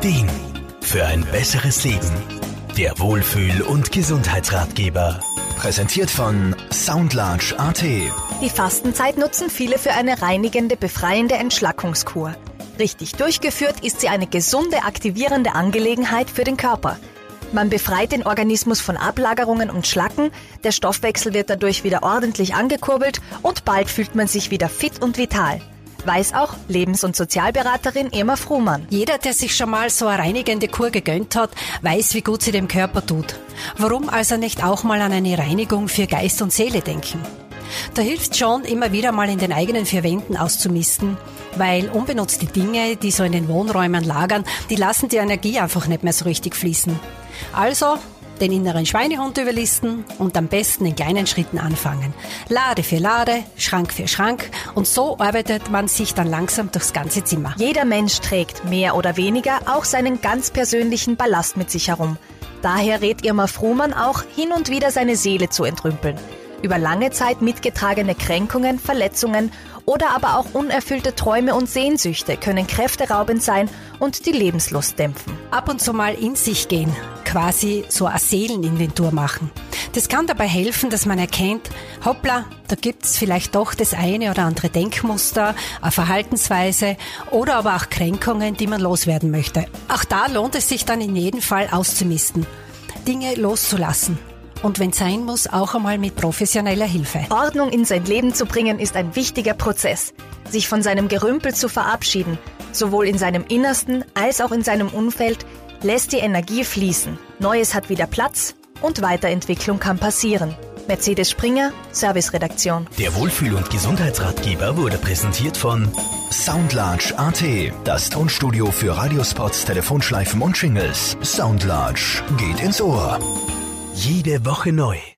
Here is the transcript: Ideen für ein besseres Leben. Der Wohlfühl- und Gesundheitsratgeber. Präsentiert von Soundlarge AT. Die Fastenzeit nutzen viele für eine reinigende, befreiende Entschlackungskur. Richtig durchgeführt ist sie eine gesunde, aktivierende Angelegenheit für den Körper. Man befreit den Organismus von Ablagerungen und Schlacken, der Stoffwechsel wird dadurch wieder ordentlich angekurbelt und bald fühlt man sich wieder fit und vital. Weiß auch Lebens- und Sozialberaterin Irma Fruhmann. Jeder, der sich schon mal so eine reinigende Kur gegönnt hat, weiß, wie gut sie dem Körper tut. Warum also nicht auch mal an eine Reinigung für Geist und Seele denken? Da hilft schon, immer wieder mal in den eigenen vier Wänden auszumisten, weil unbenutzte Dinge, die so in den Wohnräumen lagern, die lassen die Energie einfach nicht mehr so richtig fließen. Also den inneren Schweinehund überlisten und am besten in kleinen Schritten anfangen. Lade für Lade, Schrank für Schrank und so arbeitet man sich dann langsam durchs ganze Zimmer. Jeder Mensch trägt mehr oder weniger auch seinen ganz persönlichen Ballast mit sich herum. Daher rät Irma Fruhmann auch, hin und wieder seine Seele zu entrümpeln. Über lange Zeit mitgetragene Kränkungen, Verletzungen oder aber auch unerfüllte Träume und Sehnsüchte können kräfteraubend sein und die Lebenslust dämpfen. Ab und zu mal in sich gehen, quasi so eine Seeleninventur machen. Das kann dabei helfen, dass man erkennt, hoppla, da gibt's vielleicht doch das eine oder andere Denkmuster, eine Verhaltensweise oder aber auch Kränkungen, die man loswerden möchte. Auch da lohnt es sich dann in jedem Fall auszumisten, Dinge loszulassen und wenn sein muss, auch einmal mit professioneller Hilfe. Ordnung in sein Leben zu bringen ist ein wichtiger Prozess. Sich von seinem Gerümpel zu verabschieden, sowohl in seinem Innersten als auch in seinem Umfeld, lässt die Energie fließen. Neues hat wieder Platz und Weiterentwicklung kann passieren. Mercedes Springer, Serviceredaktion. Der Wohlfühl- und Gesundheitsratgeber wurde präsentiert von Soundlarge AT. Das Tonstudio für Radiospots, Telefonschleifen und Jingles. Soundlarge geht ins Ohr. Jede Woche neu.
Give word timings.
Ideen 0.00 0.30
für 0.80 1.04
ein 1.04 1.24
besseres 1.32 1.82
Leben. 1.82 2.08
Der 2.76 3.00
Wohlfühl- 3.00 3.62
und 3.62 3.90
Gesundheitsratgeber. 3.90 5.18
Präsentiert 5.56 6.08
von 6.08 6.54
Soundlarge 6.72 7.58
AT. 7.58 7.82
Die 7.82 8.48
Fastenzeit 8.48 9.18
nutzen 9.18 9.50
viele 9.50 9.76
für 9.76 9.90
eine 9.90 10.22
reinigende, 10.22 10.76
befreiende 10.76 11.34
Entschlackungskur. 11.34 12.36
Richtig 12.78 13.16
durchgeführt 13.16 13.80
ist 13.82 14.00
sie 14.00 14.08
eine 14.08 14.28
gesunde, 14.28 14.84
aktivierende 14.84 15.56
Angelegenheit 15.56 16.30
für 16.30 16.44
den 16.44 16.56
Körper. 16.56 16.96
Man 17.50 17.68
befreit 17.68 18.12
den 18.12 18.24
Organismus 18.24 18.80
von 18.80 18.96
Ablagerungen 18.96 19.68
und 19.68 19.88
Schlacken, 19.88 20.30
der 20.62 20.70
Stoffwechsel 20.70 21.34
wird 21.34 21.50
dadurch 21.50 21.82
wieder 21.82 22.04
ordentlich 22.04 22.54
angekurbelt 22.54 23.20
und 23.42 23.64
bald 23.64 23.90
fühlt 23.90 24.14
man 24.14 24.28
sich 24.28 24.52
wieder 24.52 24.68
fit 24.68 25.02
und 25.02 25.18
vital. 25.18 25.60
Weiß 26.08 26.32
auch 26.32 26.54
Lebens- 26.68 27.04
und 27.04 27.14
Sozialberaterin 27.14 28.08
Irma 28.12 28.36
Fruhmann. 28.36 28.86
Jeder, 28.88 29.18
der 29.18 29.34
sich 29.34 29.54
schon 29.54 29.68
mal 29.68 29.90
so 29.90 30.06
eine 30.06 30.22
reinigende 30.22 30.66
Kur 30.66 30.88
gegönnt 30.88 31.36
hat, 31.36 31.50
weiß, 31.82 32.14
wie 32.14 32.22
gut 32.22 32.40
sie 32.40 32.50
dem 32.50 32.66
Körper 32.66 33.04
tut. 33.04 33.34
Warum 33.76 34.08
also 34.08 34.38
nicht 34.38 34.64
auch 34.64 34.84
mal 34.84 35.02
an 35.02 35.12
eine 35.12 35.36
Reinigung 35.36 35.86
für 35.86 36.06
Geist 36.06 36.40
und 36.40 36.50
Seele 36.50 36.80
denken? 36.80 37.20
Da 37.92 38.00
hilft 38.00 38.38
schon, 38.38 38.64
immer 38.64 38.90
wieder 38.90 39.12
mal 39.12 39.28
in 39.28 39.36
den 39.36 39.52
eigenen 39.52 39.84
vier 39.84 40.02
Wänden 40.02 40.38
auszumisten, 40.38 41.18
weil 41.56 41.90
unbenutzte 41.90 42.46
Dinge, 42.46 42.96
die 42.96 43.10
so 43.10 43.22
in 43.22 43.32
den 43.32 43.46
Wohnräumen 43.46 44.02
lagern, 44.02 44.46
die 44.70 44.76
lassen 44.76 45.10
die 45.10 45.16
Energie 45.16 45.58
einfach 45.58 45.88
nicht 45.88 46.04
mehr 46.04 46.14
so 46.14 46.24
richtig 46.24 46.56
fließen. 46.56 46.98
Also 47.52 47.98
den 48.40 48.52
inneren 48.52 48.86
Schweinehund 48.86 49.38
überlisten 49.38 50.04
und 50.18 50.36
am 50.36 50.48
besten 50.48 50.86
in 50.86 50.94
kleinen 50.94 51.26
Schritten 51.26 51.58
anfangen. 51.58 52.14
Lade 52.48 52.82
für 52.82 52.98
Lade, 52.98 53.44
Schrank 53.56 53.92
für 53.92 54.08
Schrank 54.08 54.50
und 54.74 54.86
so 54.86 55.18
arbeitet 55.18 55.70
man 55.70 55.88
sich 55.88 56.14
dann 56.14 56.28
langsam 56.28 56.70
durchs 56.70 56.92
ganze 56.92 57.24
Zimmer. 57.24 57.54
Jeder 57.58 57.84
Mensch 57.84 58.20
trägt 58.20 58.64
mehr 58.64 58.96
oder 58.96 59.16
weniger 59.16 59.60
auch 59.66 59.84
seinen 59.84 60.20
ganz 60.20 60.50
persönlichen 60.50 61.16
Ballast 61.16 61.56
mit 61.56 61.70
sich 61.70 61.88
herum. 61.88 62.16
Daher 62.62 63.00
rät 63.00 63.24
Irma 63.24 63.46
Fruhmann 63.46 63.92
auch, 63.92 64.22
hin 64.34 64.52
und 64.52 64.68
wieder 64.68 64.90
seine 64.90 65.16
Seele 65.16 65.48
zu 65.48 65.64
entrümpeln. 65.64 66.16
Über 66.60 66.78
lange 66.78 67.10
Zeit 67.10 67.40
mitgetragene 67.40 68.14
Kränkungen, 68.14 68.78
Verletzungen 68.78 69.52
oder 69.84 70.10
aber 70.10 70.36
auch 70.36 70.54
unerfüllte 70.54 71.14
Träume 71.14 71.54
und 71.54 71.68
Sehnsüchte 71.68 72.36
können 72.36 72.66
kräfteraubend 72.66 73.42
sein 73.42 73.70
und 74.00 74.26
die 74.26 74.32
Lebenslust 74.32 74.98
dämpfen. 74.98 75.32
Ab 75.50 75.68
und 75.68 75.80
zu 75.80 75.92
mal 75.92 76.14
in 76.14 76.34
sich 76.34 76.68
gehen, 76.68 76.94
quasi 77.24 77.84
so 77.88 78.06
eine 78.06 78.18
Seeleninventur 78.18 79.12
machen. 79.12 79.50
Das 79.92 80.08
kann 80.08 80.26
dabei 80.26 80.46
helfen, 80.46 80.90
dass 80.90 81.06
man 81.06 81.18
erkennt, 81.18 81.70
hoppla, 82.04 82.44
da 82.66 82.76
gibt's 82.76 83.16
vielleicht 83.16 83.54
doch 83.54 83.74
das 83.74 83.94
eine 83.94 84.30
oder 84.30 84.42
andere 84.42 84.68
Denkmuster, 84.68 85.54
eine 85.80 85.92
Verhaltensweise 85.92 86.96
oder 87.30 87.54
aber 87.54 87.76
auch 87.76 87.88
Kränkungen, 87.88 88.56
die 88.56 88.66
man 88.66 88.80
loswerden 88.80 89.30
möchte. 89.30 89.66
Auch 89.88 90.04
da 90.04 90.26
lohnt 90.26 90.56
es 90.56 90.68
sich 90.68 90.84
dann 90.84 91.00
in 91.00 91.16
jedem 91.16 91.40
Fall 91.40 91.68
auszumisten, 91.70 92.46
Dinge 93.06 93.36
loszulassen 93.36 94.18
und 94.62 94.78
wenn 94.78 94.92
sein 94.92 95.24
muss, 95.24 95.46
auch 95.46 95.74
einmal 95.74 95.98
mit 95.98 96.16
professioneller 96.16 96.86
Hilfe. 96.86 97.20
Ordnung 97.30 97.70
in 97.70 97.84
sein 97.84 98.04
Leben 98.04 98.34
zu 98.34 98.46
bringen 98.46 98.78
ist 98.78 98.96
ein 98.96 99.14
wichtiger 99.16 99.54
Prozess. 99.54 100.12
Sich 100.50 100.68
von 100.68 100.82
seinem 100.82 101.08
Gerümpel 101.08 101.54
zu 101.54 101.68
verabschieden, 101.68 102.38
sowohl 102.72 103.06
in 103.06 103.18
seinem 103.18 103.44
Innersten 103.48 104.04
als 104.14 104.40
auch 104.40 104.52
in 104.52 104.62
seinem 104.62 104.88
Umfeld, 104.88 105.44
lässt 105.82 106.12
die 106.12 106.18
Energie 106.18 106.64
fließen. 106.64 107.18
Neues 107.38 107.74
hat 107.74 107.88
wieder 107.88 108.06
Platz 108.06 108.54
und 108.80 109.02
Weiterentwicklung 109.02 109.78
kann 109.78 109.98
passieren. 109.98 110.54
Mercedes 110.88 111.30
Springer, 111.30 111.72
Serviceredaktion. 111.92 112.86
Der 112.98 113.14
Wohlfühl- 113.14 113.54
und 113.54 113.68
Gesundheitsratgeber 113.68 114.78
wurde 114.78 114.96
präsentiert 114.96 115.56
von 115.56 115.86
Soundlarge 116.30 117.12
AT. 117.18 117.42
Das 117.84 118.08
Tonstudio 118.08 118.70
für 118.70 118.96
Radiospots, 118.96 119.66
Telefonschleifen 119.66 120.40
und 120.40 120.60
Jingles. 120.60 121.16
Soundlarge 121.22 122.22
geht 122.38 122.60
ins 122.60 122.80
Ohr. 122.80 123.18
Jede 123.98 124.38
Woche 124.44 124.70
neu. 124.70 125.08